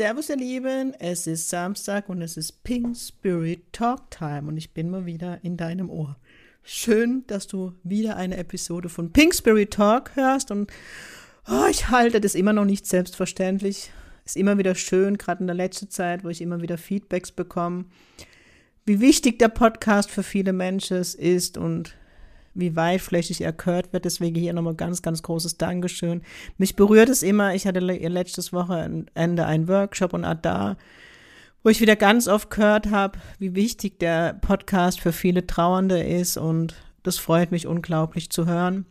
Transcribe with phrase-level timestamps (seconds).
[0.00, 4.72] Servus ihr Lieben, es ist Samstag und es ist Pink Spirit Talk Time und ich
[4.72, 6.16] bin mal wieder in deinem Ohr.
[6.62, 10.72] Schön, dass du wieder eine Episode von Pink Spirit Talk hörst und
[11.46, 13.90] oh, ich halte das immer noch nicht selbstverständlich.
[14.24, 17.84] Ist immer wieder schön, gerade in der letzten Zeit, wo ich immer wieder Feedbacks bekomme,
[18.86, 21.94] wie wichtig der Podcast für viele Menschen ist und
[22.60, 24.04] wie weitflächig er gehört wird.
[24.04, 26.22] Deswegen hier nochmal ganz, ganz großes Dankeschön.
[26.58, 27.54] Mich berührt es immer.
[27.54, 30.76] Ich hatte letztes Wochenende einen Workshop und da,
[31.62, 36.36] wo ich wieder ganz oft gehört habe, wie wichtig der Podcast für viele Trauernde ist
[36.36, 38.86] und das freut mich unglaublich zu hören.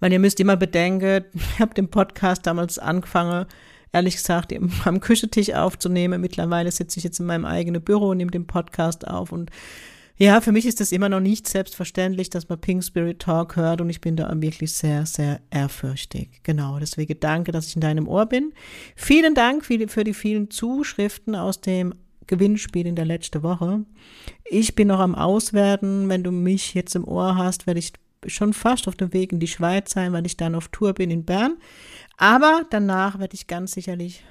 [0.00, 3.46] Weil ihr müsst immer bedenken, ich habe den Podcast damals angefangen,
[3.92, 4.52] ehrlich gesagt,
[4.84, 6.20] am Küchentisch aufzunehmen.
[6.20, 9.50] Mittlerweile sitze ich jetzt in meinem eigenen Büro und nehme den Podcast auf und
[10.22, 13.80] ja, für mich ist das immer noch nicht selbstverständlich, dass man Pink Spirit Talk hört
[13.80, 16.42] und ich bin da wirklich sehr, sehr ehrfürchtig.
[16.44, 18.52] Genau, deswegen danke, dass ich in deinem Ohr bin.
[18.94, 21.92] Vielen Dank für die, für die vielen Zuschriften aus dem
[22.28, 23.84] Gewinnspiel in der letzten Woche.
[24.44, 26.08] Ich bin noch am Auswerten.
[26.08, 27.92] Wenn du mich jetzt im Ohr hast, werde ich
[28.28, 31.10] schon fast auf dem Weg in die Schweiz sein, weil ich dann auf Tour bin
[31.10, 31.56] in Bern.
[32.16, 34.22] Aber danach werde ich ganz sicherlich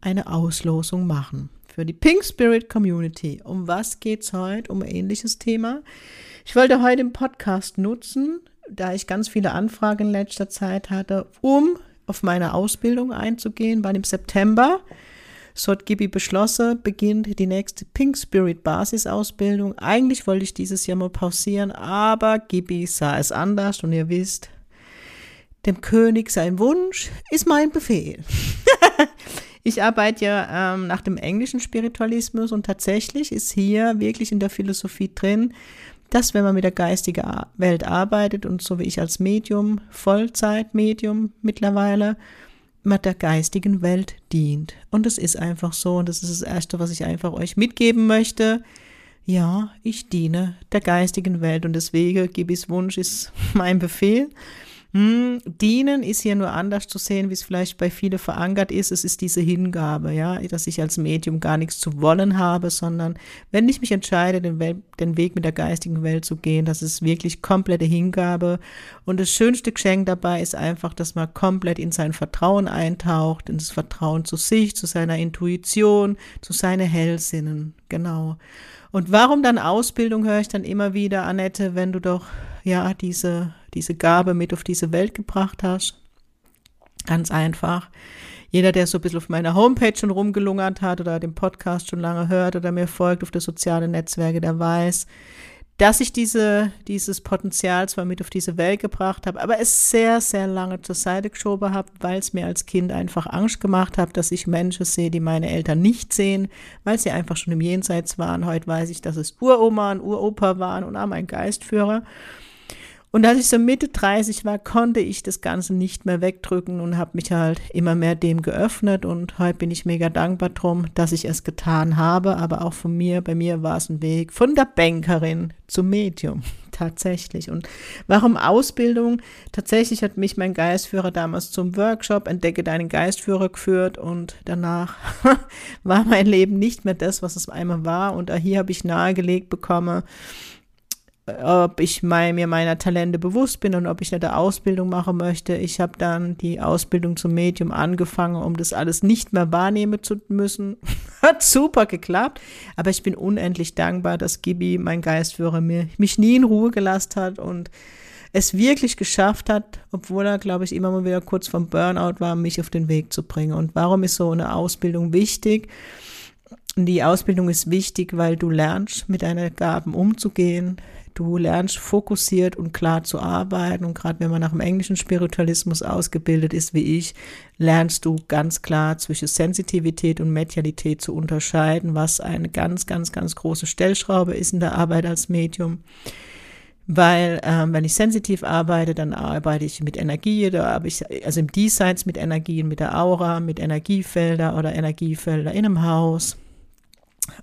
[0.00, 3.40] eine Auslosung machen für die Pink Spirit Community.
[3.42, 4.70] Um was geht's heute?
[4.70, 5.80] Um ein ähnliches Thema.
[6.44, 11.28] Ich wollte heute den Podcast nutzen, da ich ganz viele Anfragen in letzter Zeit hatte,
[11.40, 14.80] um auf meine Ausbildung einzugehen, weil im September,
[15.54, 19.78] so hat Gibi beschlossen, beginnt die nächste Pink Spirit Basisausbildung.
[19.78, 24.50] Eigentlich wollte ich dieses Jahr mal pausieren, aber Gibi sah es anders und ihr wisst,
[25.64, 28.22] dem König sein Wunsch ist mein Befehl.
[29.62, 34.50] Ich arbeite ja ähm, nach dem englischen Spiritualismus und tatsächlich ist hier wirklich in der
[34.50, 35.52] Philosophie drin,
[36.08, 37.22] dass wenn man mit der geistigen
[37.56, 42.16] Welt arbeitet und so wie ich als Medium, Vollzeitmedium mittlerweile,
[42.82, 44.74] man der geistigen Welt dient.
[44.90, 48.06] Und es ist einfach so und das ist das Erste, was ich einfach euch mitgeben
[48.06, 48.62] möchte.
[49.26, 54.30] Ja, ich diene der geistigen Welt und deswegen Gibis Wunsch ist mein Befehl.
[54.92, 58.90] Hm, dienen ist hier nur anders zu sehen, wie es vielleicht bei vielen verankert ist.
[58.90, 63.16] Es ist diese Hingabe, ja, dass ich als Medium gar nichts zu wollen habe, sondern
[63.52, 66.82] wenn ich mich entscheide, den, Wel den Weg mit der geistigen Welt zu gehen, das
[66.82, 68.58] ist wirklich komplette Hingabe.
[69.04, 73.58] Und das schönste Geschenk dabei ist einfach, dass man komplett in sein Vertrauen eintaucht, in
[73.58, 78.38] das Vertrauen zu sich, zu seiner Intuition, zu seinen Hellsinnen, genau.
[78.90, 82.26] Und warum dann Ausbildung, höre ich dann immer wieder, Annette, wenn du doch
[82.64, 86.00] ja diese, diese Gabe mit auf diese Welt gebracht hast.
[87.06, 87.90] Ganz einfach.
[88.50, 92.00] Jeder, der so ein bisschen auf meiner Homepage schon rumgelungert hat oder den Podcast schon
[92.00, 95.06] lange hört oder mir folgt auf der sozialen Netzwerke, der weiß,
[95.80, 100.20] dass ich diese, dieses Potenzial zwar mit auf diese Welt gebracht habe, aber es sehr,
[100.20, 104.14] sehr lange zur Seite geschoben habe, weil es mir als Kind einfach Angst gemacht hat,
[104.18, 106.48] dass ich Menschen sehe, die meine Eltern nicht sehen,
[106.84, 108.44] weil sie einfach schon im Jenseits waren.
[108.44, 112.02] Heute weiß ich, dass es Uroma und Uropa waren und auch mein Geistführer.
[113.12, 116.96] Und als ich so Mitte 30 war, konnte ich das Ganze nicht mehr wegdrücken und
[116.96, 119.04] habe mich halt immer mehr dem geöffnet.
[119.04, 122.36] Und heute bin ich mega dankbar drum, dass ich es getan habe.
[122.36, 126.42] Aber auch von mir, bei mir war es ein Weg von der Bankerin zum Medium.
[126.70, 127.50] Tatsächlich.
[127.50, 127.68] Und
[128.06, 129.20] warum Ausbildung?
[129.50, 134.94] Tatsächlich hat mich mein Geistführer damals zum Workshop Entdecke deinen Geistführer geführt und danach
[135.82, 138.14] war mein Leben nicht mehr das, was es einmal war.
[138.14, 140.04] Und hier habe ich nahegelegt bekommen,
[141.42, 145.54] ob ich mein, mir meiner Talente bewusst bin und ob ich eine Ausbildung machen möchte.
[145.56, 150.20] Ich habe dann die Ausbildung zum Medium angefangen, um das alles nicht mehr wahrnehmen zu
[150.28, 150.76] müssen.
[151.22, 152.40] Hat super geklappt,
[152.76, 157.16] aber ich bin unendlich dankbar, dass Gibi, mein Geistführer, mir, mich nie in Ruhe gelassen
[157.16, 157.70] hat und
[158.32, 162.36] es wirklich geschafft hat, obwohl er, glaube ich, immer mal wieder kurz vom Burnout war,
[162.36, 163.52] mich auf den Weg zu bringen.
[163.52, 165.68] Und warum ist so eine Ausbildung wichtig?
[166.76, 170.76] Die Ausbildung ist wichtig, weil du lernst, mit deinen Gaben umzugehen.
[171.14, 173.84] Du lernst fokussiert und klar zu arbeiten.
[173.84, 177.14] Und gerade wenn man nach dem englischen Spiritualismus ausgebildet ist, wie ich,
[177.58, 183.36] lernst du ganz klar zwischen Sensitivität und Medialität zu unterscheiden, was eine ganz, ganz, ganz
[183.36, 185.78] große Stellschraube ist in der Arbeit als Medium.
[186.86, 191.38] Weil ähm, wenn ich sensitiv arbeite, dann arbeite ich mit Energie, da habe ich also
[191.38, 196.36] im Diesseits mit Energien, mit der Aura, mit Energiefelder oder Energiefelder in einem Haus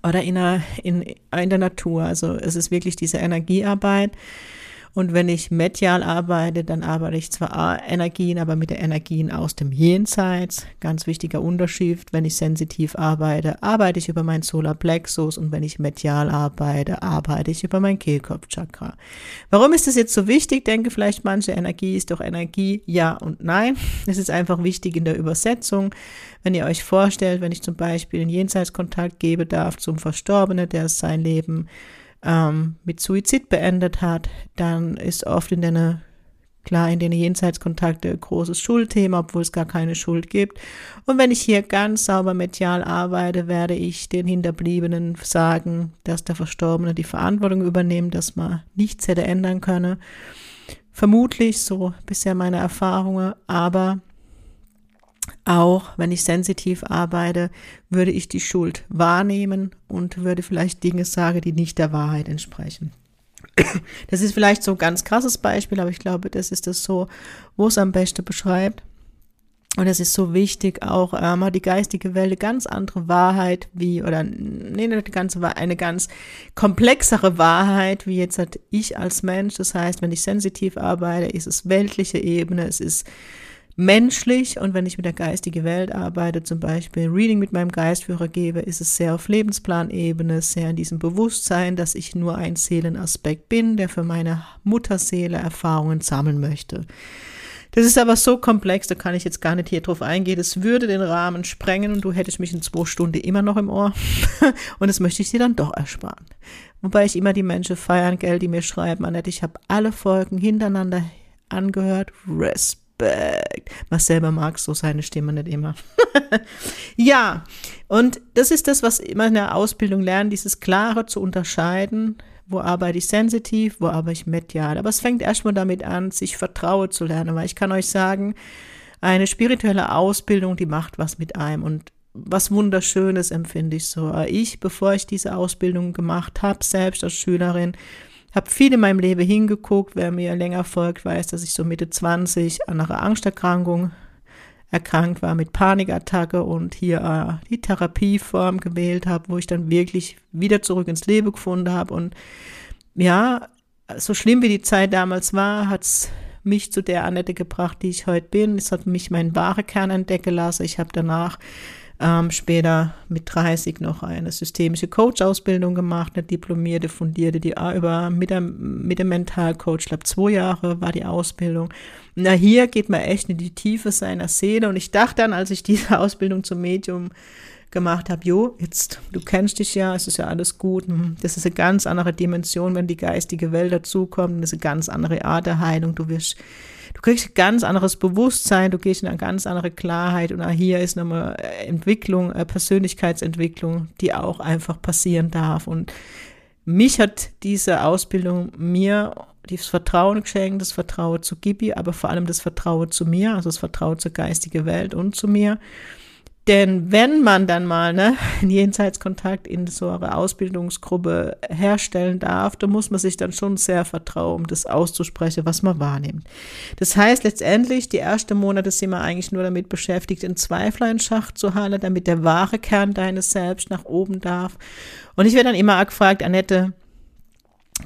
[0.02, 2.02] oder in der, in, in der Natur.
[2.02, 4.12] Also es ist wirklich diese Energiearbeit.
[4.94, 9.54] Und wenn ich medial arbeite, dann arbeite ich zwar Energien, aber mit den Energien aus
[9.54, 10.66] dem Jenseits.
[10.80, 12.06] Ganz wichtiger Unterschied.
[12.12, 17.50] Wenn ich sensitiv arbeite, arbeite ich über mein Solarplexus und wenn ich medial arbeite, arbeite
[17.50, 18.94] ich über mein Kehlkopfchakra.
[19.50, 20.64] Warum ist das jetzt so wichtig?
[20.64, 22.82] Denke vielleicht manche, Energie ist doch Energie.
[22.86, 23.76] Ja und nein.
[24.06, 25.94] Es ist einfach wichtig in der Übersetzung.
[26.42, 30.88] Wenn ihr euch vorstellt, wenn ich zum Beispiel einen Jenseitskontakt gebe darf zum Verstorbenen, der
[30.88, 31.68] sein Leben
[32.22, 36.02] ähm, mit Suizid beendet hat, dann ist oft in der
[36.68, 40.58] klar in den Jenseitskontakte großes Schuldthema, obwohl es gar keine Schuld gibt.
[41.06, 46.34] Und wenn ich hier ganz sauber medial arbeite, werde ich den Hinterbliebenen sagen, dass der
[46.34, 49.96] Verstorbene die Verantwortung übernimmt, dass man nichts hätte ändern können.
[50.92, 54.00] Vermutlich so bisher meine Erfahrungen, aber
[55.44, 57.50] auch wenn ich sensitiv arbeite,
[57.90, 62.92] würde ich die Schuld wahrnehmen und würde vielleicht Dinge sagen, die nicht der Wahrheit entsprechen.
[64.08, 67.08] Das ist vielleicht so ein ganz krasses Beispiel, aber ich glaube, das ist das so,
[67.56, 68.82] wo es am besten beschreibt.
[69.76, 74.02] Und es ist so wichtig, auch ähm, die geistige Welt eine ganz andere Wahrheit wie,
[74.02, 76.08] oder nee, die ganze eine ganz
[76.56, 79.54] komplexere Wahrheit, wie jetzt halt ich als Mensch.
[79.54, 83.06] Das heißt, wenn ich sensitiv arbeite, ist es weltliche Ebene, es ist
[83.78, 88.26] menschlich und wenn ich mit der geistigen Welt arbeite, zum Beispiel Reading mit meinem Geistführer
[88.26, 93.48] gebe, ist es sehr auf Lebensplanebene, sehr in diesem Bewusstsein, dass ich nur ein Seelenaspekt
[93.48, 96.80] bin, der für meine Mutterseele Erfahrungen sammeln möchte.
[97.70, 100.38] Das ist aber so komplex, da kann ich jetzt gar nicht hier drauf eingehen.
[100.38, 103.70] Das würde den Rahmen sprengen und du hättest mich in zwei Stunden immer noch im
[103.70, 103.92] Ohr.
[104.80, 106.26] und das möchte ich dir dann doch ersparen.
[106.82, 110.38] Wobei ich immer die Menschen feiern, gell, die mir schreiben, Annette, ich habe alle Folgen
[110.38, 111.04] hintereinander
[111.48, 112.10] angehört.
[112.28, 113.70] Respekt Respekt.
[113.98, 115.74] Selber mag so seine Stimme nicht immer.
[116.96, 117.44] ja,
[117.88, 122.16] und das ist das, was immer in der Ausbildung lernen, dieses Klare zu unterscheiden.
[122.46, 124.78] Wo arbeite ich sensitiv, wo arbeite ich medial.
[124.78, 128.34] Aber es fängt erstmal damit an, sich Vertrauen zu lernen, weil ich kann euch sagen,
[129.02, 134.12] eine spirituelle Ausbildung, die macht was mit einem und was Wunderschönes empfinde ich so.
[134.26, 137.76] Ich, bevor ich diese Ausbildung gemacht habe, selbst als Schülerin,
[138.34, 139.96] habe viel in meinem Leben hingeguckt.
[139.96, 143.92] Wer mir länger folgt, weiß, dass ich so Mitte 20 an einer Angsterkrankung
[144.70, 150.16] erkrankt war mit Panikattacke und hier äh, die Therapieform gewählt habe, wo ich dann wirklich
[150.32, 151.94] wieder zurück ins Leben gefunden habe.
[151.94, 152.14] Und
[152.94, 153.48] ja,
[153.96, 156.10] so schlimm wie die Zeit damals war, hat es
[156.42, 158.56] mich zu der Annette gebracht, die ich heute bin.
[158.56, 160.64] Es hat mich meinen wahren Kern entdecken lassen.
[160.64, 161.38] Ich habe danach
[162.00, 168.30] ähm, später mit 30 noch eine systemische Coach-Ausbildung gemacht, eine diplomierte, fundierte, die über mit
[168.30, 171.72] dem, mit dem Mentalcoach, ich glaube zwei Jahre war die Ausbildung.
[172.14, 175.50] Na, hier geht man echt in die Tiefe seiner Seele und ich dachte dann, als
[175.50, 177.10] ich diese Ausbildung zum Medium
[177.70, 180.86] gemacht habe, jo, jetzt, du kennst dich ja, es ist ja alles gut.
[180.86, 184.42] Hm, das ist eine ganz andere Dimension, wenn die geistige Welt dazukommt.
[184.42, 185.94] Das ist eine ganz andere Art der Heilung.
[185.94, 186.36] Du wirst
[186.94, 190.50] du kriegst ein ganz anderes Bewusstsein, du gehst in eine ganz andere Klarheit und auch
[190.50, 191.36] hier ist nochmal
[191.66, 195.66] Entwicklung, äh, Persönlichkeitsentwicklung, die auch einfach passieren darf.
[195.66, 195.92] Und
[196.64, 199.14] mich hat diese Ausbildung mir
[199.46, 203.48] das Vertrauen geschenkt, das Vertrauen zu Gibi, aber vor allem das Vertrauen zu mir, also
[203.48, 205.58] das Vertrauen zur geistigen Welt und zu mir.
[206.48, 212.70] Denn wenn man dann mal ne, einen Jenseitskontakt in so einer Ausbildungsgruppe herstellen darf, dann
[212.70, 216.24] muss man sich dann schon sehr vertrauen, um das auszusprechen, was man wahrnimmt.
[216.76, 220.98] Das heißt letztendlich, die ersten Monate sind wir eigentlich nur damit beschäftigt, den Zweifler in
[220.98, 224.56] Schach zu halten, damit der wahre Kern deines Selbst nach oben darf.
[225.16, 226.72] Und ich werde dann immer gefragt, Annette,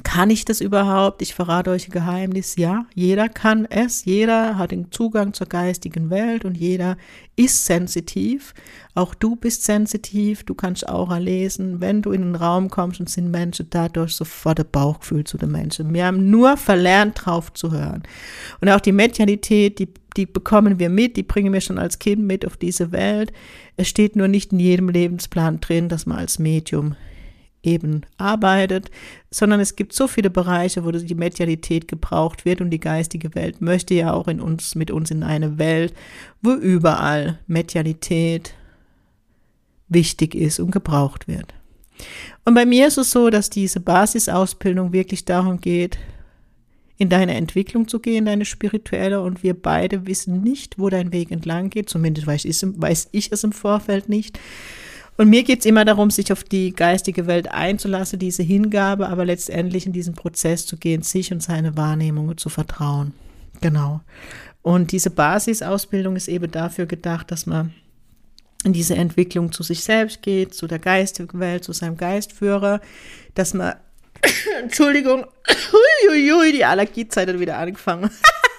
[0.04, 1.20] kann ich das überhaupt?
[1.20, 2.56] Ich verrate euch ein Geheimnis.
[2.56, 4.04] Ja, jeder kann es.
[4.04, 6.96] Jeder hat den Zugang zur geistigen Welt und jeder
[7.36, 8.54] ist sensitiv.
[8.94, 10.44] Auch du bist sensitiv.
[10.44, 11.80] Du kannst auch lesen.
[11.80, 15.52] Wenn du in den Raum kommst und sind Menschen dadurch sofort ein Bauchgefühl zu den
[15.52, 15.92] Menschen.
[15.92, 18.02] Wir haben nur verlernt, drauf zu hören.
[18.60, 22.22] Und auch die Medialität, die, die bekommen wir mit, die bringen wir schon als Kind
[22.22, 23.30] mit auf diese Welt.
[23.76, 26.96] Es steht nur nicht in jedem Lebensplan drin, dass man als Medium
[27.62, 28.90] eben arbeitet,
[29.30, 33.60] sondern es gibt so viele Bereiche, wo die Medialität gebraucht wird und die geistige Welt
[33.60, 35.94] möchte ja auch in uns, mit uns in eine Welt,
[36.42, 38.54] wo überall Medialität
[39.88, 41.54] wichtig ist und gebraucht wird.
[42.44, 45.98] Und bei mir ist es so, dass diese Basisausbildung wirklich darum geht,
[46.98, 51.30] in deine Entwicklung zu gehen, deine spirituelle, und wir beide wissen nicht, wo dein Weg
[51.30, 54.38] entlang geht, zumindest weiß ich, weiß ich es im Vorfeld nicht.
[55.16, 59.24] Und mir geht es immer darum, sich auf die geistige Welt einzulassen, diese Hingabe, aber
[59.24, 63.12] letztendlich in diesen Prozess zu gehen, sich und seine Wahrnehmungen zu vertrauen.
[63.60, 64.00] Genau.
[64.62, 67.74] Und diese Basisausbildung ist eben dafür gedacht, dass man
[68.64, 72.80] in diese Entwicklung zu sich selbst geht, zu der geistigen Welt, zu seinem Geistführer,
[73.34, 73.74] dass man,
[74.62, 75.26] Entschuldigung,
[76.52, 78.10] die Allergiezeit hat wieder angefangen,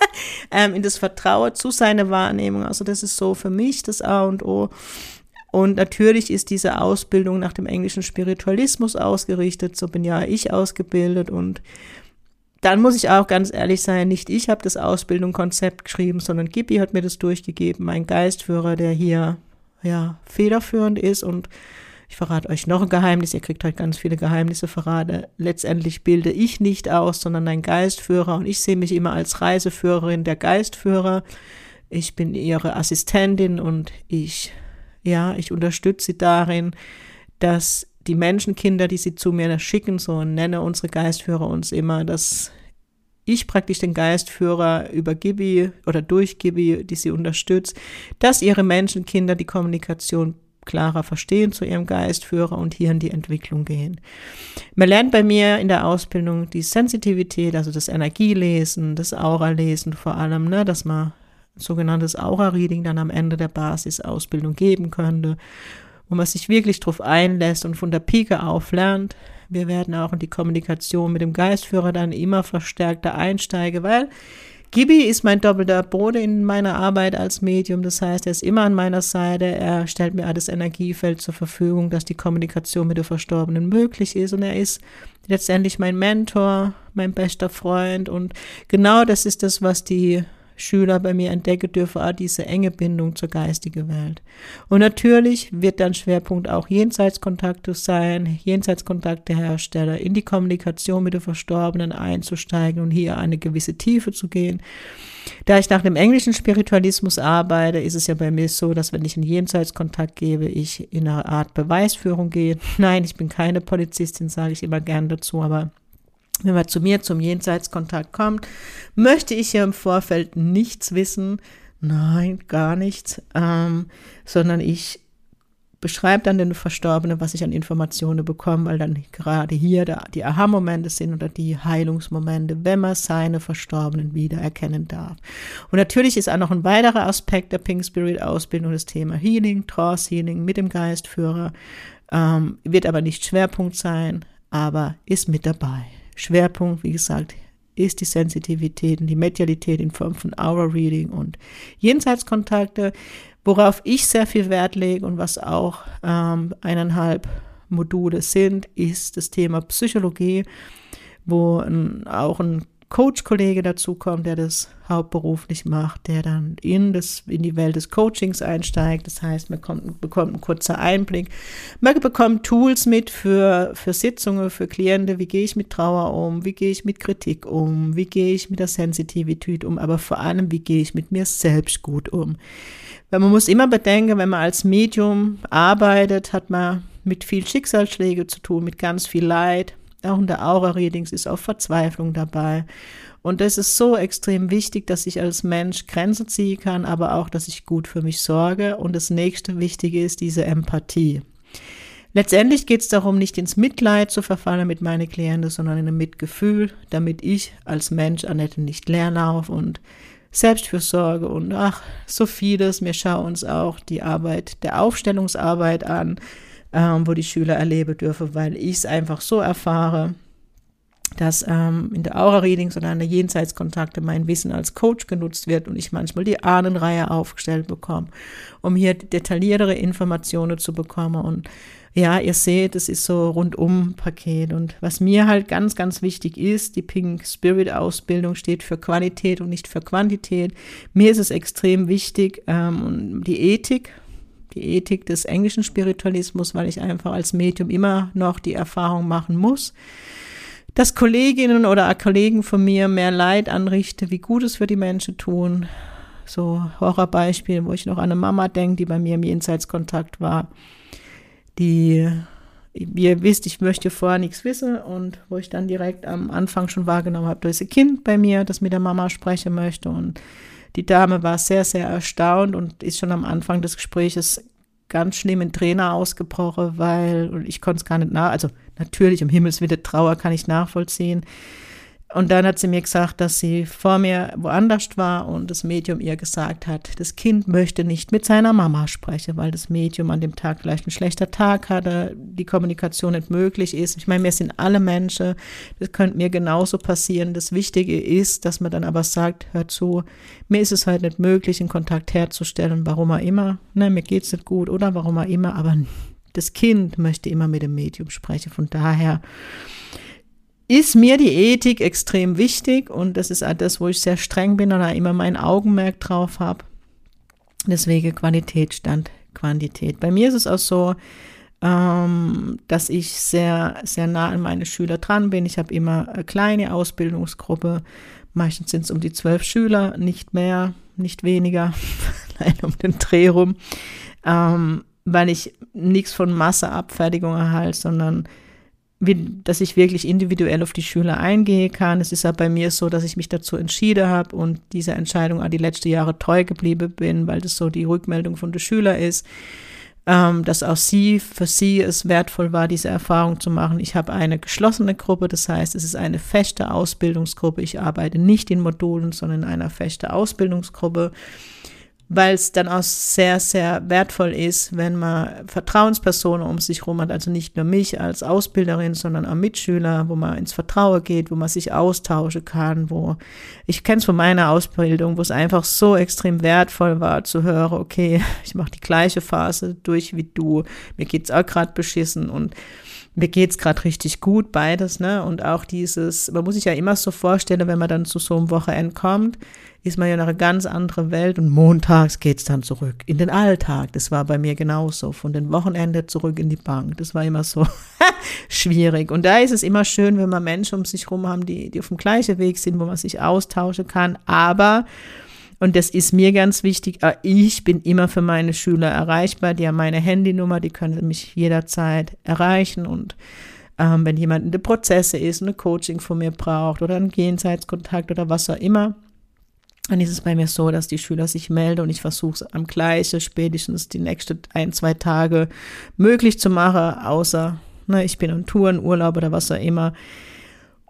[0.52, 2.66] ähm, in das Vertrauen zu seiner Wahrnehmung.
[2.66, 4.70] Also das ist so für mich das A und O.
[5.54, 11.30] Und natürlich ist diese Ausbildung nach dem englischen Spiritualismus ausgerichtet, so bin ja ich ausgebildet
[11.30, 11.62] und
[12.62, 16.78] dann muss ich auch ganz ehrlich sein, nicht ich habe das Ausbildungskonzept geschrieben, sondern Gibi
[16.78, 19.38] hat mir das durchgegeben, mein Geistführer, der hier
[19.84, 21.50] ja federführend ist und
[22.10, 25.30] ich verrate euch noch ein Geheimnis, ihr kriegt halt ganz viele Geheimnisse verrate.
[25.38, 30.24] Letztendlich bilde ich nicht aus, sondern ein Geistführer und ich sehe mich immer als Reiseführerin
[30.24, 31.24] der Geistführer.
[31.92, 34.52] Ich bin ihre Assistentin und ich,
[35.04, 36.72] ja, ich unterstütze sie darin,
[37.40, 42.52] dass die Menschenkinder, die sie zu mir schicken, so nenne unsere Geistführer uns immer, dass
[43.26, 47.80] ich praktisch den Geistführer über Gibi oder durch Gibi, die sie unterstützt,
[48.20, 53.66] dass ihre Menschenkinder die Kommunikation klarer verstehen zu ihrem Geistführer und hier in die Entwicklung
[53.66, 54.00] gehen.
[54.76, 60.16] Man lernt bei mir in der Ausbildung die Sensitivität, also das Energielesen, das Aura-Lesen vor
[60.16, 61.14] allem, ne, dass man
[61.56, 65.38] sogenanntes Aura-Reading dann am Ende der Basisausbildung geben könnte
[66.10, 69.16] wo man sich wirklich drauf einlässt und von der Pike auf lernt.
[69.50, 74.10] Wir werden auch in die Kommunikation mit dem Geistführer dann immer verstärkter einsteigen, weil
[74.70, 77.84] Gibi ist mein doppelter Bruder in meiner Arbeit als Medium.
[77.84, 79.46] Das heißt, er ist immer an meiner Seite.
[79.46, 84.34] Er stellt mir alles Energiefeld zur Verfügung, dass die Kommunikation mit der Verstorbenen möglich ist.
[84.34, 84.82] Und er ist
[85.28, 88.10] letztendlich mein Mentor, mein bester Freund.
[88.10, 88.34] Und
[88.68, 90.24] genau das ist das, was die
[90.56, 94.22] Schüler bei mir entdecken dürfen, auch diese enge Bindung zur geistigen Welt.
[94.70, 101.22] Und natürlich wird dann Schwerpunkt auch Jenseitskontakte sein, Jenseitskontakte herstellen, in die Kommunikation mit den
[101.22, 104.62] Verstorbenen einzusteigen und hier eine gewisse Tiefe zu gehen.
[105.46, 109.06] Da ich nach dem englischen Spiritualismus arbeite, ist es ja bei mir so, dass wenn
[109.06, 112.58] ich einen Jenseitskontakt gebe, ich in eine Art Beweisführung gehe.
[112.78, 115.72] Nein, ich bin keine Polizistin, sage ich immer gern dazu, aber
[116.42, 118.48] wenn man zu mir zum Jenseitskontakt kommt,
[118.96, 121.40] möchte ich ja im Vorfeld nichts wissen,
[121.80, 123.88] nein, gar nichts, ähm,
[124.26, 125.00] sondern ich
[125.84, 130.90] beschreibe dann den Verstorbenen, was ich an Informationen bekomme, weil dann gerade hier die Aha-Momente
[130.90, 135.18] sind oder die Heilungsmomente, wenn man seine Verstorbenen wiedererkennen darf.
[135.72, 139.68] Und natürlich ist auch noch ein weiterer Aspekt der Pink Spirit Ausbildung das Thema Healing,
[139.68, 141.52] Trance Healing mit dem Geistführer,
[142.14, 145.84] ähm, wird aber nicht Schwerpunkt sein, aber ist mit dabei.
[146.16, 147.36] Schwerpunkt, wie gesagt,
[147.76, 151.38] ist die Sensitivität und die Medialität in Form von Aura Reading und
[151.80, 152.94] Jenseitskontakte,
[153.44, 157.28] worauf ich sehr viel Wert lege und was auch ähm, eineinhalb
[157.70, 160.44] Module sind, ist das Thema Psychologie,
[161.26, 167.42] wo ein, auch ein Coach-Kollege dazukommt, der das hauptberuflich macht, der dann in, das, in
[167.42, 169.08] die Welt des Coachings einsteigt.
[169.08, 171.30] Das heißt, man kommt, bekommt einen kurzen Einblick.
[171.82, 175.18] Man bekommt Tools mit für, für Sitzungen, für Klienten.
[175.18, 176.46] Wie gehe ich mit Trauer um?
[176.46, 177.96] Wie gehe ich mit Kritik um?
[177.96, 179.80] Wie gehe ich mit der Sensitivität um?
[179.80, 182.36] Aber vor allem, wie gehe ich mit mir selbst gut um?
[183.10, 188.28] Weil man muss immer bedenken, wenn man als Medium arbeitet, hat man mit viel Schicksalsschläge
[188.28, 189.74] zu tun, mit ganz viel Leid
[190.06, 192.66] auch in der Aura-Readings ist auch Verzweiflung dabei.
[193.22, 197.30] Und das ist so extrem wichtig, dass ich als Mensch Grenzen ziehen kann, aber auch,
[197.30, 198.78] dass ich gut für mich sorge.
[198.78, 201.22] Und das nächste Wichtige ist diese Empathie.
[202.14, 205.98] Letztendlich geht es darum, nicht ins Mitleid zu verfallen mit meinen Klienten, sondern in ein
[205.98, 209.82] Mitgefühl, damit ich als Mensch Annette nicht leer laufe und
[210.32, 212.84] Selbstfürsorge und ach, so vieles.
[212.84, 216.20] Wir schauen uns auch die Arbeit der Aufstellungsarbeit an
[216.74, 220.16] ähm, wo die Schüler erleben dürfen, weil ich es einfach so erfahre,
[221.18, 225.68] dass ähm, in der Aura-Readings oder an der Jenseitskontakte mein Wissen als Coach genutzt wird
[225.68, 228.08] und ich manchmal die Ahnenreihe aufgestellt bekomme,
[228.62, 231.24] um hier detailliertere Informationen zu bekommen.
[231.24, 231.50] Und
[231.94, 234.54] ja, ihr seht, es ist so rundum Paket.
[234.54, 239.42] Und was mir halt ganz, ganz wichtig ist, die Pink Spirit Ausbildung steht für Qualität
[239.42, 240.54] und nicht für Quantität.
[240.94, 243.92] Mir ist es extrem wichtig, ähm, die Ethik
[244.56, 249.36] die Ethik des englischen Spiritualismus, weil ich einfach als Medium immer noch die Erfahrung machen
[249.36, 249.74] muss,
[250.76, 255.68] dass Kolleginnen oder Kollegen von mir mehr Leid anrichten, wie Gutes für die Menschen tun.
[256.26, 260.48] So Horrorbeispiel, wo ich noch an eine Mama denke, die bei mir im Jenseitskontakt war,
[261.60, 262.10] die,
[262.74, 266.70] wie ihr wisst, ich möchte vorher nichts wissen und wo ich dann direkt am Anfang
[266.70, 269.90] schon wahrgenommen habe, da ist ein Kind bei mir, das mit der Mama sprechen möchte
[269.90, 270.22] und
[270.76, 274.44] die Dame war sehr, sehr erstaunt und ist schon am Anfang des Gespräches
[274.90, 279.24] ganz schlimm in Trainer ausgebrochen, weil und ich konnte es gar nicht nach, also natürlich
[279.24, 281.26] um Himmels Trauer kann ich nachvollziehen.
[282.14, 286.00] Und dann hat sie mir gesagt, dass sie vor mir woanders war und das Medium
[286.00, 290.22] ihr gesagt hat, das Kind möchte nicht mit seiner Mama sprechen, weil das Medium an
[290.22, 293.98] dem Tag vielleicht ein schlechter Tag hatte, die Kommunikation nicht möglich ist.
[293.98, 295.34] Ich meine, wir sind alle Menschen,
[295.80, 297.34] das könnte mir genauso passieren.
[297.34, 300.04] Das Wichtige ist, dass man dann aber sagt, hör zu,
[300.48, 304.32] mir ist es halt nicht möglich, einen Kontakt herzustellen, warum auch immer, ne, mir geht's
[304.32, 305.78] nicht gut oder warum auch immer, aber
[306.34, 308.52] das Kind möchte immer mit dem Medium sprechen.
[308.52, 309.22] Von daher,
[310.68, 314.58] ist mir die Ethik extrem wichtig und das ist auch das, wo ich sehr streng
[314.58, 316.64] bin da immer mein Augenmerk drauf habe.
[317.68, 320.00] Deswegen Qualität stand Quantität.
[320.00, 320.96] Bei mir ist es auch so,
[321.62, 325.46] ähm, dass ich sehr, sehr nah an meine Schüler dran bin.
[325.46, 327.82] Ich habe immer eine kleine Ausbildungsgruppe.
[328.34, 331.74] Meistens sind es um die zwölf Schüler, nicht mehr, nicht weniger,
[332.40, 333.56] allein um den Dreh rum,
[334.26, 338.28] ähm, weil ich nichts von Masseabfertigung erhalte, sondern
[339.06, 342.02] wie, dass ich wirklich individuell auf die Schüler eingehen kann.
[342.02, 345.42] Es ist ja bei mir so, dass ich mich dazu entschieden habe und dieser Entscheidung
[345.42, 348.98] auch die letzten Jahre treu geblieben bin, weil das so die Rückmeldung von der Schüler
[348.98, 349.26] ist
[350.06, 353.80] ähm, dass auch sie, für sie es wertvoll war, diese Erfahrung zu machen.
[353.80, 357.62] Ich habe eine geschlossene Gruppe, das heißt, es ist eine feste Ausbildungsgruppe.
[357.62, 361.12] Ich arbeite nicht in Modulen, sondern in einer festen Ausbildungsgruppe
[362.16, 367.12] weil es dann auch sehr, sehr wertvoll ist, wenn man Vertrauenspersonen um sich herum hat,
[367.12, 371.36] also nicht nur mich als Ausbilderin, sondern auch Mitschüler, wo man ins Vertrauen geht, wo
[371.36, 373.18] man sich austauschen kann, wo
[373.66, 377.80] ich kenne es von meiner Ausbildung, wo es einfach so extrem wertvoll war zu hören,
[377.80, 380.64] okay, ich mache die gleiche Phase durch wie du,
[380.98, 382.56] mir geht's auch gerade beschissen und
[383.16, 385.24] mir geht's gerade richtig gut, beides, ne?
[385.24, 388.36] Und auch dieses, man muss sich ja immer so vorstellen, wenn man dann zu so
[388.36, 389.38] einem Wochenende kommt,
[389.84, 393.30] ist man ja in eine ganz andere Welt und montags geht's dann zurück in den
[393.30, 393.92] Alltag.
[393.92, 395.12] Das war bei mir genauso.
[395.12, 396.98] Von den Wochenende zurück in die Bank.
[396.98, 397.68] Das war immer so
[398.50, 399.12] schwierig.
[399.12, 401.80] Und da ist es immer schön, wenn man Menschen um sich herum haben, die, die
[401.80, 404.18] auf dem gleichen Weg sind, wo man sich austauschen kann.
[404.26, 404.86] Aber
[405.60, 407.02] und das ist mir ganz wichtig.
[407.02, 409.54] Äh, ich bin immer für meine Schüler erreichbar.
[409.54, 412.86] Die haben meine Handynummer, die können mich jederzeit erreichen.
[412.86, 413.16] Und
[413.78, 418.12] ähm, wenn jemand in der Prozesse ist, eine Coaching von mir braucht oder einen Jenseitskontakt
[418.12, 418.96] oder was auch immer,
[419.90, 422.42] dann ist es bei mir so, dass die Schüler sich melden und ich versuche es
[422.54, 425.50] am gleichen, spätestens die nächsten ein, zwei Tage
[425.98, 429.94] möglich zu machen, außer ne, ich bin in Touren, Urlaub oder was auch immer.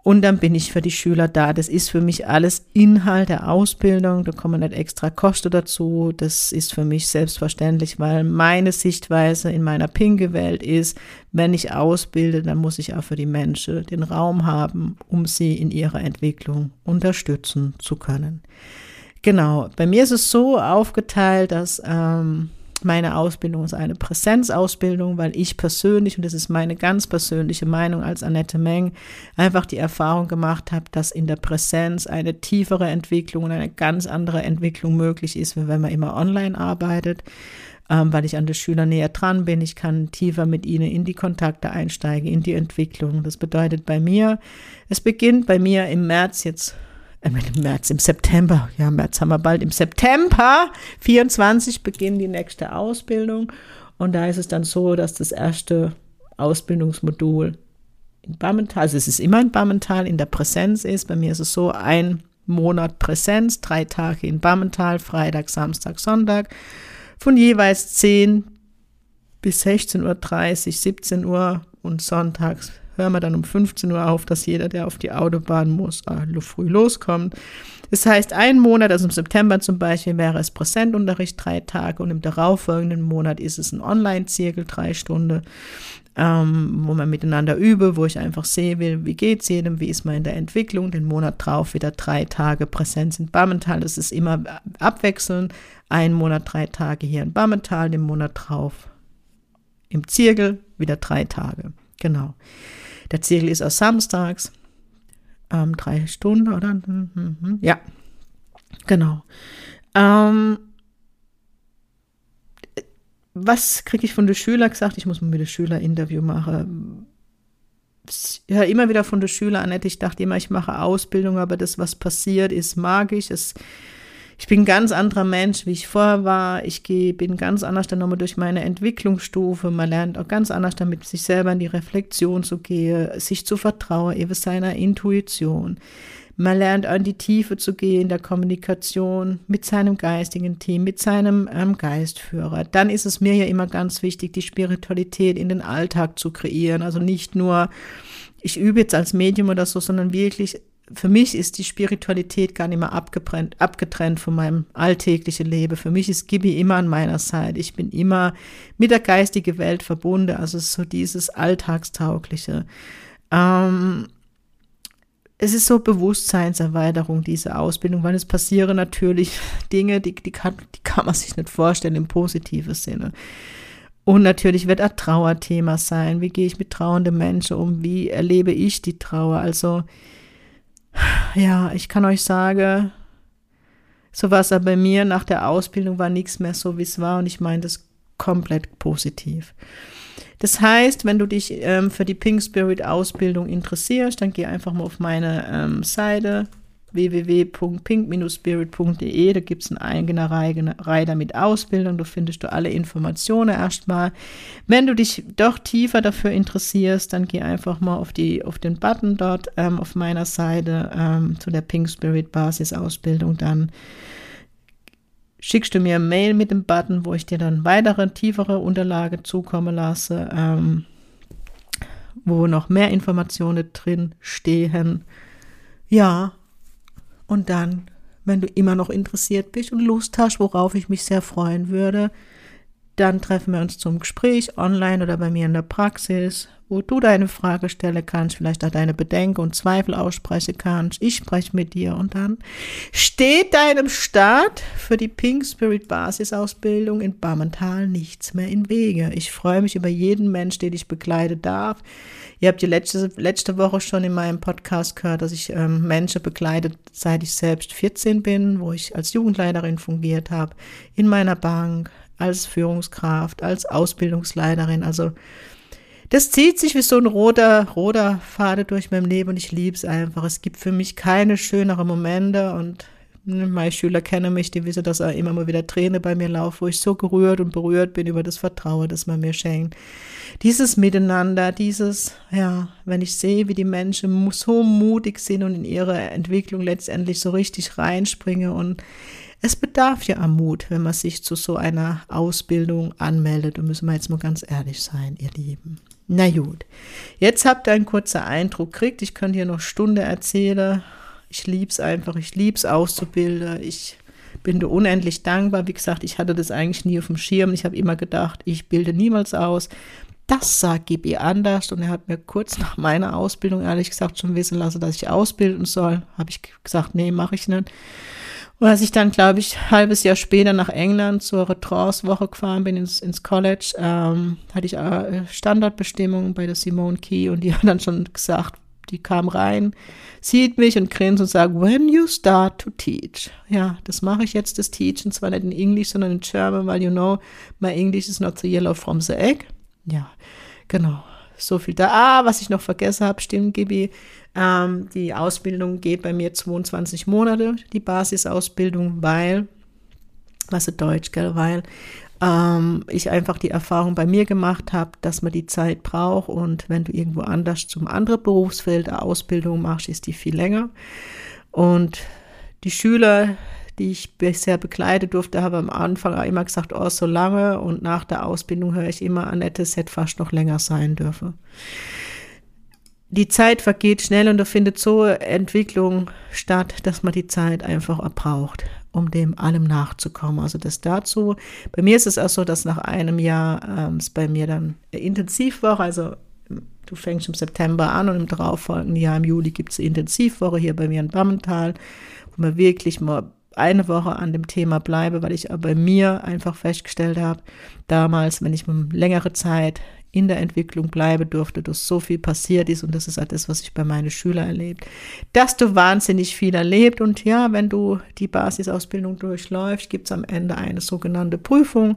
[0.04, 1.54] Und dann bin ich für die Schüler da.
[1.54, 4.22] Das ist für mich alles Inhalt der Ausbildung.
[4.24, 6.12] Da kommen nicht extra Kosten dazu.
[6.14, 10.98] Das ist für mich selbstverständlich, weil meine Sichtweise in meiner Pinke-Welt ist,
[11.32, 15.54] wenn ich ausbilde, dann muss ich auch für die Menschen den Raum haben, um sie
[15.54, 18.42] in ihrer Entwicklung unterstützen zu können.
[19.22, 19.70] Genau.
[19.74, 22.50] Bei mir ist es so aufgeteilt, dass ähm,
[22.84, 28.02] meine Ausbildung ist eine Präsenzausbildung, weil ich persönlich, und das ist meine ganz persönliche Meinung
[28.02, 28.92] als Annette Meng,
[29.36, 34.06] einfach die Erfahrung gemacht habe, dass in der Präsenz eine tiefere Entwicklung und eine ganz
[34.06, 37.22] andere Entwicklung möglich ist, wenn man immer online arbeitet.
[37.90, 39.60] Ähm, weil ich an den Schülern näher dran bin.
[39.60, 43.22] Ich kann tiefer mit ihnen in die Kontakte einsteigen, in die Entwicklung.
[43.22, 44.38] Das bedeutet bei mir,
[44.88, 46.74] es beginnt bei mir im März jetzt
[47.24, 52.74] im März, im September, ja, März haben wir bald, im September 24 beginnt die nächste
[52.74, 53.50] Ausbildung.
[53.96, 55.92] Und da ist es dann so, dass das erste
[56.36, 57.56] Ausbildungsmodul
[58.22, 61.08] in Bammental, also es ist immer in Bammental, in der Präsenz ist.
[61.08, 66.54] Bei mir ist es so, ein Monat Präsenz, drei Tage in Bammental, Freitag, Samstag, Sonntag,
[67.18, 68.44] von jeweils 10
[69.40, 74.46] bis 16.30 Uhr, 17 Uhr und sonntags hören wir dann um 15 Uhr auf, dass
[74.46, 77.34] jeder, der auf die Autobahn muss, äh, früh loskommt.
[77.90, 82.10] Das heißt, ein Monat, also im September zum Beispiel, wäre es Präsentunterricht drei Tage und
[82.10, 85.42] im darauffolgenden Monat ist es ein Online-Zirkel drei Stunden,
[86.16, 90.16] ähm, wo man miteinander übe, wo ich einfach will, wie geht's jedem, wie ist man
[90.16, 90.90] in der Entwicklung.
[90.90, 93.80] Den Monat drauf wieder drei Tage Präsenz in Bammental.
[93.80, 94.42] Das ist immer
[94.78, 95.52] abwechselnd.
[95.88, 98.88] Ein Monat drei Tage hier in Bammental, den Monat drauf
[99.88, 101.72] im Zirkel wieder drei Tage.
[102.00, 102.34] Genau.
[103.14, 104.50] Der Zirkel ist auch samstags,
[105.48, 106.74] ähm, drei Stunden, oder?
[106.74, 107.78] Mhm, ja,
[108.88, 109.22] genau.
[109.94, 110.58] Ähm,
[113.34, 114.98] was kriege ich von den Schülern gesagt?
[114.98, 117.06] Ich muss mal mit den Schülern Interview machen.
[118.08, 121.56] Ich höre immer wieder von den Schülern, Annette, ich dachte immer, ich mache Ausbildung, aber
[121.56, 123.30] das, was passiert, ist magisch.
[123.30, 123.54] Es
[124.38, 126.64] ich bin ein ganz anderer Mensch, wie ich vorher war.
[126.64, 129.70] Ich gehe, bin ganz anders dann nochmal durch meine Entwicklungsstufe.
[129.70, 133.56] Man lernt auch ganz anders damit, sich selber in die Reflexion zu gehen, sich zu
[133.56, 135.78] vertrauen, eben seiner Intuition.
[136.36, 140.98] Man lernt an die Tiefe zu gehen in der Kommunikation mit seinem geistigen Team, mit
[140.98, 142.64] seinem ähm, Geistführer.
[142.64, 146.82] Dann ist es mir ja immer ganz wichtig, die Spiritualität in den Alltag zu kreieren.
[146.82, 147.70] Also nicht nur,
[148.40, 150.60] ich übe jetzt als Medium oder so, sondern wirklich
[150.92, 155.76] für mich ist die Spiritualität gar nicht mehr abgetrennt, abgetrennt von meinem alltäglichen Leben.
[155.76, 157.58] Für mich ist Gibi immer an meiner Seite.
[157.58, 158.34] Ich bin immer
[158.76, 160.36] mit der geistigen Welt verbunden.
[160.36, 162.66] Also so dieses Alltagstaugliche.
[163.30, 164.08] Ähm,
[165.38, 169.38] es ist so Bewusstseinserweiterung, diese Ausbildung, weil es passieren natürlich
[169.72, 173.12] Dinge, die, die, kann, die kann man sich nicht vorstellen im positiven Sinne.
[174.04, 176.20] Und natürlich wird ein Trauerthema sein.
[176.20, 177.82] Wie gehe ich mit trauernden Menschen um?
[177.82, 179.38] Wie erlebe ich die Trauer?
[179.38, 179.84] Also,
[181.34, 182.92] ja, ich kann euch sagen,
[184.12, 186.98] so war es ja bei mir nach der Ausbildung, war nichts mehr so, wie es
[186.98, 187.18] war.
[187.18, 187.84] Und ich meine das
[188.16, 189.54] komplett positiv.
[190.38, 194.72] Das heißt, wenn du dich ähm, für die Pink Spirit Ausbildung interessierst, dann geh einfach
[194.72, 196.48] mal auf meine ähm, Seite
[196.94, 199.32] www.pink-spirit.de.
[199.32, 201.96] Da gibt es einen eigenen Reiter mit Ausbildung.
[201.98, 204.12] Da findest du alle Informationen erstmal.
[204.66, 208.78] Wenn du dich doch tiefer dafür interessierst, dann geh einfach mal auf, die, auf den
[208.78, 213.36] Button dort ähm, auf meiner Seite ähm, zu der Pink Spirit Basisausbildung.
[213.36, 213.70] Dann
[215.40, 219.24] schickst du mir eine Mail mit dem Button, wo ich dir dann weitere, tiefere Unterlagen
[219.24, 220.86] zukommen lasse, ähm,
[222.24, 225.04] wo noch mehr Informationen drin stehen.
[225.88, 226.32] Ja,
[227.34, 227.82] und dann,
[228.24, 232.10] wenn du immer noch interessiert bist und Lust hast, worauf ich mich sehr freuen würde,
[232.96, 236.98] dann treffen wir uns zum Gespräch online oder bei mir in der Praxis, wo du
[236.98, 241.02] deine Frage stellen kannst, vielleicht auch deine Bedenken und Zweifel aussprechen kannst.
[241.02, 242.38] Ich spreche mit dir und dann
[242.92, 249.10] steht deinem Start für die Pink Spirit Basisausbildung in Bammental nichts mehr im Wege.
[249.14, 251.82] Ich freue mich über jeden Mensch, den ich begleiten darf.
[252.40, 256.22] Ihr habt die letzte, letzte Woche schon in meinem Podcast gehört, dass ich ähm, Menschen
[256.22, 260.54] begleite, seit ich selbst 14 bin, wo ich als Jugendleiterin fungiert habe,
[260.94, 264.82] in meiner Bank, als Führungskraft, als Ausbildungsleiterin.
[264.82, 265.12] Also
[266.10, 269.76] das zieht sich wie so ein roter, roter Faden durch mein Leben und ich liebe
[269.76, 270.24] es einfach.
[270.24, 272.86] Es gibt für mich keine schöneren Momente und
[273.26, 276.58] meine Schüler kennen mich, die wissen, dass er immer mal wieder Tränen bei mir laufen,
[276.60, 279.76] wo ich so gerührt und berührt bin über das Vertrauen, das man mir schenkt.
[280.42, 285.64] Dieses Miteinander, dieses, ja, wenn ich sehe, wie die Menschen so mutig sind und in
[285.64, 288.82] ihre Entwicklung letztendlich so richtig reinspringen und
[289.44, 293.58] es bedarf ja am Mut, wenn man sich zu so einer Ausbildung anmeldet.
[293.58, 295.80] Da müssen wir jetzt mal ganz ehrlich sein, ihr Lieben.
[296.08, 296.64] Na gut,
[297.18, 299.02] jetzt habt ihr einen kurzen Eindruck gekriegt.
[299.02, 300.82] Ich könnte hier noch Stunde erzählen.
[301.28, 303.60] Ich liebe es einfach, ich liebe es auszubilden.
[303.60, 303.98] Ich
[304.42, 305.66] bin da unendlich dankbar.
[305.66, 307.52] Wie gesagt, ich hatte das eigentlich nie auf dem Schirm.
[307.52, 309.68] Ich habe immer gedacht, ich bilde niemals aus.
[310.26, 314.34] Das sagt Gibi anders und er hat mir kurz nach meiner Ausbildung ehrlich gesagt schon
[314.34, 316.02] wissen lassen, dass ich ausbilden soll.
[316.16, 317.70] Habe ich gesagt, nee, mache ich nicht.
[318.60, 322.64] Und als ich dann, glaube ich, ein halbes Jahr später nach England zur Retrance-Woche gefahren
[322.64, 324.76] bin ins, ins College, ähm, hatte ich
[325.30, 328.58] Standardbestimmungen bei der Simone Key und die hat dann schon gesagt,
[328.90, 329.74] die kam rein,
[330.20, 333.30] sieht mich und grinst und sagt, when you start to teach.
[333.48, 336.82] Ja, das mache ich jetzt, das Teachen, zwar nicht in Englisch, sondern in German, weil
[336.82, 337.18] you know,
[337.58, 339.46] my English is not the yellow from the egg.
[339.86, 340.10] Ja,
[340.68, 341.02] genau.
[341.36, 341.88] So viel da.
[341.90, 343.90] Ah, was ich noch vergessen habe, stimmt, Gibi.
[344.34, 349.48] Ähm, die Ausbildung geht bei mir 22 Monate, die Basisausbildung, weil,
[350.50, 351.62] was ist Deutsch, gell, weil
[352.20, 356.68] ähm, ich einfach die Erfahrung bei mir gemacht habe, dass man die Zeit braucht und
[356.68, 360.70] wenn du irgendwo anders zum anderen Berufsfeld eine Ausbildung machst, ist die viel länger.
[361.50, 361.98] Und
[362.64, 363.36] die Schüler,
[363.78, 367.82] die ich bisher begleitet durfte, haben am Anfang auch immer gesagt, oh, so lange und
[367.82, 371.34] nach der Ausbildung höre ich immer, Annette, es hätte fast noch länger sein dürfen
[373.14, 378.00] die Zeit vergeht schnell und da findet so Entwicklung statt, dass man die Zeit einfach
[378.10, 380.40] braucht, um dem allem nachzukommen.
[380.40, 381.36] Also das dazu.
[381.70, 384.74] Bei mir ist es auch so, dass nach einem Jahr ähm, es bei mir dann
[384.90, 386.16] Intensivwoche, also
[386.86, 390.74] du fängst im September an und im darauffolgenden Jahr im Juli gibt es Intensivwoche hier
[390.74, 391.74] bei mir in Bammental,
[392.34, 396.56] wo man wirklich mal eine Woche an dem Thema bleibe, weil ich bei mir einfach
[396.56, 397.40] festgestellt habe,
[397.86, 399.80] damals, wenn ich längere Zeit
[400.14, 403.48] in der Entwicklung bleiben durfte, dass so viel passiert ist und das ist auch das,
[403.48, 404.86] was ich bei meinen Schülern erlebt,
[405.32, 410.22] dass du wahnsinnig viel erlebt und ja, wenn du die Basisausbildung durchläufst, gibt es am
[410.22, 411.96] Ende eine sogenannte Prüfung,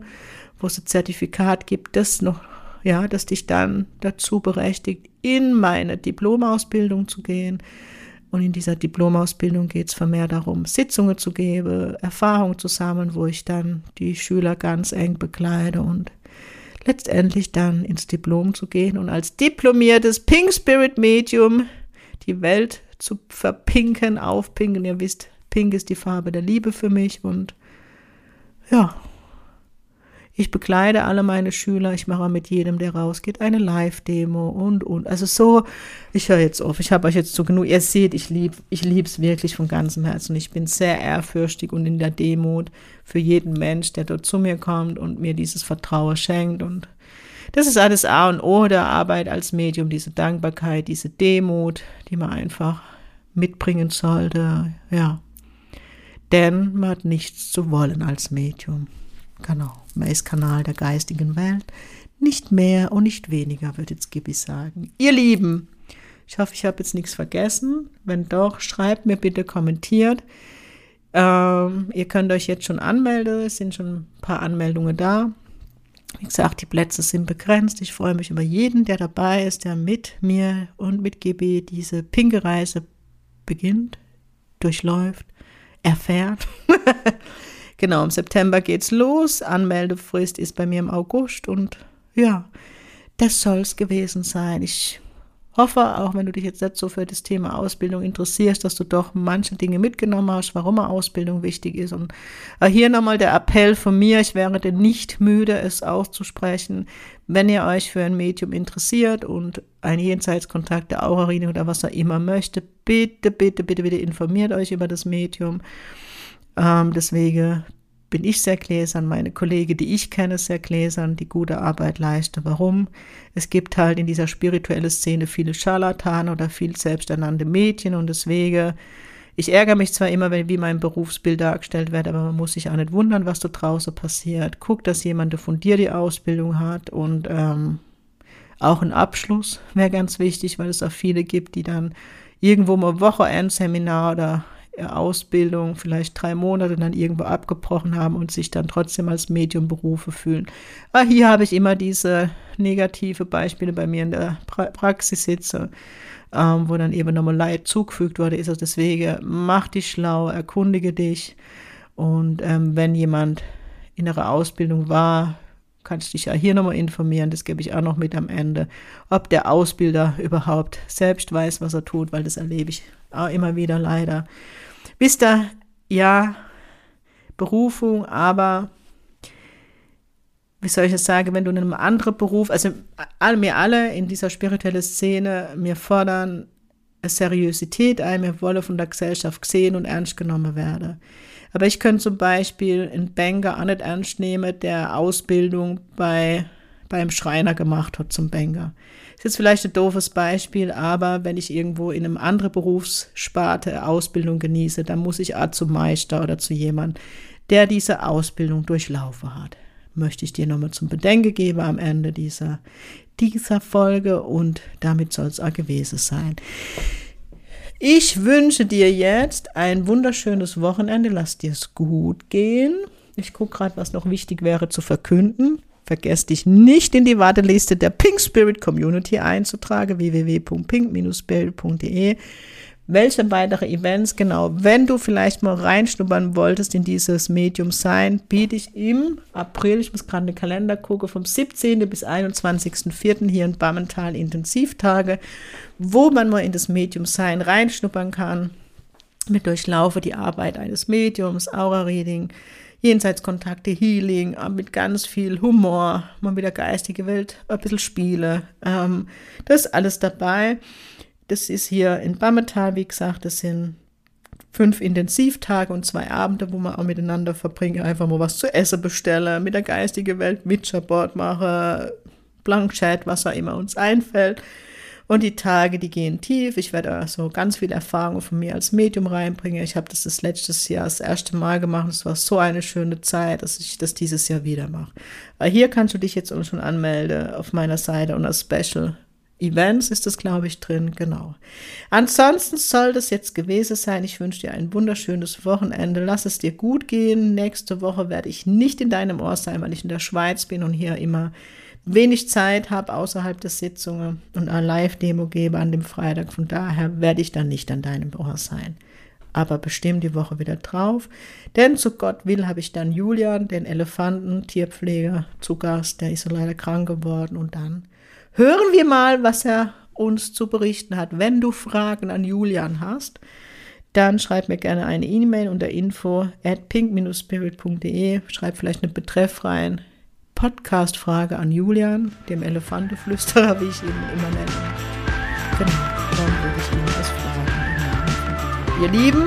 [0.60, 2.42] wo es ein Zertifikat gibt, das noch,
[2.84, 7.62] ja, das dich dann dazu berechtigt, in meine Diplomausbildung zu gehen.
[8.30, 13.26] Und in dieser Diplomausbildung geht es vermehrt darum, Sitzungen zu geben, Erfahrungen zu sammeln, wo
[13.26, 16.12] ich dann die Schüler ganz eng begleite und
[16.86, 21.68] letztendlich dann ins Diplom zu gehen und als diplomiertes Pink Spirit Medium
[22.26, 24.84] die Welt zu verpinken, aufpinken.
[24.86, 27.56] Ihr wisst, Pink ist die Farbe der Liebe für mich und
[28.70, 28.96] ja,
[30.40, 35.08] Ich begleite alle meine Schüler, ich mache mit jedem, der rausgeht, eine Live-Demo und, und.
[35.08, 35.64] Also so,
[36.14, 38.86] ich höre jetzt auf, ich habe euch jetzt so genug, ihr seht, ich liebe ich
[38.86, 40.36] es wirklich von ganzem Herzen.
[40.36, 42.70] Ich bin sehr ehrfürchtig und in der Demut
[43.04, 46.62] für jeden Mensch, der dort zu mir kommt und mir dieses Vertrauen schenkt.
[46.62, 46.88] Und
[47.54, 52.16] das ist alles A und O der Arbeit als Medium, diese Dankbarkeit, diese Demut, die
[52.16, 52.84] man einfach
[53.34, 55.20] mitbringen sollte, ja.
[56.32, 58.86] Denn man hat nichts zu wollen als Medium.
[59.44, 61.66] Genau, man Kanal der geistigen Welt.
[62.20, 64.92] Nicht mehr und nicht weniger, würde jetzt Gibi sagen.
[64.98, 65.68] Ihr Lieben,
[66.28, 67.90] ich hoffe, ich habe jetzt nichts vergessen.
[68.04, 70.24] Wenn doch, schreibt mir bitte, kommentiert.
[71.14, 73.42] Ähm, ihr könnt euch jetzt schon anmelden.
[73.42, 75.32] Es sind schon ein paar Anmeldungen da.
[76.20, 77.82] Wie gesagt, die Plätze sind begrenzt.
[77.82, 82.04] Ich freue mich über jeden, der dabei ist, der mit mir und mit GB diese
[82.04, 82.84] pinke Reise
[83.46, 83.98] beginnt,
[84.60, 85.26] durchläuft,
[85.84, 86.48] erfährt.
[87.78, 89.42] Genau, im September geht's los.
[89.42, 91.78] Anmeldefrist ist bei mir im August und
[92.16, 92.50] ja,
[93.18, 94.64] das soll's gewesen sein.
[94.64, 95.00] Ich
[95.58, 98.84] hoffe, auch wenn du dich jetzt nicht so für das Thema Ausbildung interessierst, dass du
[98.84, 101.94] doch manche Dinge mitgenommen hast, warum Ausbildung wichtig ist.
[101.94, 102.14] Und
[102.60, 106.88] äh, hier nochmal der Appell von mir, ich wäre denn nicht müde, es auszusprechen,
[107.26, 111.92] wenn ihr euch für ein Medium interessiert und ein Jenseitskontakt der Aura-Reading oder was er
[111.92, 115.62] immer möchte, bitte, bitte, bitte, bitte informiert euch über das Medium.
[116.58, 117.64] Ähm, deswegen
[118.10, 122.46] bin ich sehr gläsern, meine Kollegen, die ich kenne, sehr gläsern, die gute Arbeit leisten.
[122.46, 122.88] Warum?
[123.36, 128.74] Es gibt halt in dieser spirituellen Szene viele Scharlatane oder viel selbsternannte Mädchen und deswegen,
[129.36, 132.70] ich ärgere mich zwar immer, wenn wie mein Berufsbild dargestellt wird, aber man muss sich
[132.70, 134.60] auch nicht wundern, was da draußen passiert.
[134.60, 137.80] Guck, dass jemand von dir die Ausbildung hat und ähm,
[138.60, 141.94] auch ein Abschluss wäre ganz wichtig, weil es auch viele gibt, die dann
[142.40, 144.46] irgendwo mal Wochenendseminar oder
[144.86, 150.12] Ausbildung vielleicht drei Monate dann irgendwo abgebrochen haben und sich dann trotzdem als Medium berufe
[150.12, 150.48] fühlen.
[150.94, 155.70] Ah, hier habe ich immer diese negative Beispiele bei mir in der pra Praxis sitze,
[156.32, 158.36] ähm, wo dann eben nochmal Leid zugefügt wurde.
[158.36, 161.36] Ist also deswegen, mach dich schlau, erkundige dich
[161.96, 163.44] und ähm, wenn jemand
[163.96, 165.40] in ihrer Ausbildung war,
[165.84, 168.68] kannst dich ja hier nochmal informieren, das gebe ich auch noch mit am Ende,
[169.10, 173.56] ob der Ausbilder überhaupt selbst weiß, was er tut, weil das erlebe ich auch immer
[173.56, 174.28] wieder leider.
[175.00, 175.50] Wisst ihr,
[175.90, 176.36] ja,
[177.38, 178.70] Berufung, aber
[180.62, 182.72] wie soll ich das sagen, wenn du in einem anderen Beruf, also
[183.38, 186.48] mir alle in dieser spirituellen Szene, mir fordern
[187.06, 191.00] Seriosität ein, mir wollen von der Gesellschaft gesehen und ernst genommen werden.
[191.54, 196.46] Aber ich könnte zum Beispiel einen Banker auch nicht ernst nehmen, der Ausbildung bei,
[196.90, 198.74] beim Schreiner gemacht hat zum Banker.
[199.18, 204.40] Ist jetzt vielleicht ein doofes Beispiel, aber wenn ich irgendwo in einem anderen Berufssparte Ausbildung
[204.40, 207.00] genieße, dann muss ich auch zum Meister oder zu jemand,
[207.50, 209.58] der diese Ausbildung durchlaufen hat.
[209.96, 212.60] Möchte ich dir nochmal zum Bedenken geben am Ende dieser,
[213.20, 216.36] dieser Folge und damit soll es auch gewesen sein.
[217.80, 221.10] Ich wünsche dir jetzt ein wunderschönes Wochenende.
[221.10, 222.76] Lass dir es gut gehen.
[223.16, 225.62] Ich gucke gerade, was noch wichtig wäre zu verkünden.
[225.88, 232.18] Vergesst dich nicht in die Warteliste der Pink Spirit Community einzutragen, www.pink-spirit.de.
[232.90, 238.58] Welche weitere Events, genau, wenn du vielleicht mal reinschnuppern wolltest in dieses Medium sein, biete
[238.58, 241.88] ich im April, ich muss gerade den Kalender gucken, vom 17.
[241.88, 243.30] bis 21.04.
[243.30, 245.20] hier in Bammental Intensivtage,
[245.78, 248.50] wo man mal in das Medium sein reinschnuppern kann.
[249.30, 252.28] Mit Durchlaufe die Arbeit eines Mediums, Aura-Reading,
[252.82, 258.44] Jenseitskontakte, Healing, äh, mit ganz viel Humor, mal mit der geistigen Welt, ein bisschen Spiele.
[258.64, 259.08] Ähm,
[259.46, 260.58] das ist alles dabei.
[261.28, 263.76] Das ist hier in Bammetal, wie gesagt, das sind
[264.52, 268.82] fünf Intensivtage und zwei Abende, wo man auch miteinander verbringt, einfach mal was zu essen
[268.82, 271.92] bestellen, mit der geistigen Welt Mitschabord machen,
[272.44, 274.42] Blankchat, was auch immer uns einfällt.
[275.08, 276.58] Und die Tage, die gehen tief.
[276.58, 279.64] Ich werde also ganz viel Erfahrung von mir als Medium reinbringen.
[279.64, 281.88] Ich habe das das letztes Jahr das erste Mal gemacht.
[281.90, 284.92] Es war so eine schöne Zeit, dass ich das dieses Jahr wieder mache.
[285.38, 288.98] Weil hier kannst du dich jetzt schon anmelden auf meiner Seite unter Special
[289.40, 291.36] Events ist das, glaube ich, drin, genau.
[291.92, 294.04] Ansonsten soll das jetzt gewesen sein.
[294.04, 296.04] Ich wünsche dir ein wunderschönes Wochenende.
[296.04, 297.36] Lass es dir gut gehen.
[297.36, 300.64] Nächste Woche werde ich nicht in deinem Ohr sein, weil ich in der Schweiz bin
[300.64, 301.32] und hier immer
[301.86, 306.34] wenig Zeit habe außerhalb der Sitzungen und eine Live-Demo gebe an dem Freitag.
[306.34, 308.78] Von daher werde ich dann nicht an deinem Ohr sein.
[309.34, 311.10] Aber bestimmt die Woche wieder drauf.
[311.56, 316.02] Denn zu Gott will habe ich dann Julian, den Elefanten, Tierpfleger, zu Gast.
[316.02, 317.38] Der ist so leider krank geworden.
[317.38, 317.84] Und dann
[318.34, 321.20] hören wir mal, was er uns zu berichten hat.
[321.20, 323.20] Wenn du Fragen an Julian hast,
[323.94, 328.22] dann schreib mir gerne eine E-Mail unter info at pink-spirit.de.
[328.28, 329.82] Schreib vielleicht einen Betreff rein
[330.38, 334.52] Podcast-Frage an Julian, dem Elefanteflüsterer, wie ich ihn immer nenne.
[335.58, 335.72] Genau,
[336.16, 338.84] dann würde ich ihn das fragen.
[338.84, 339.26] Ihr Lieben,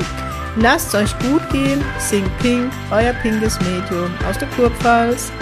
[0.54, 1.82] lasst euch gut gehen.
[1.98, 5.32] Sing Pink, euer pinkes Medium aus der Kurpfalz.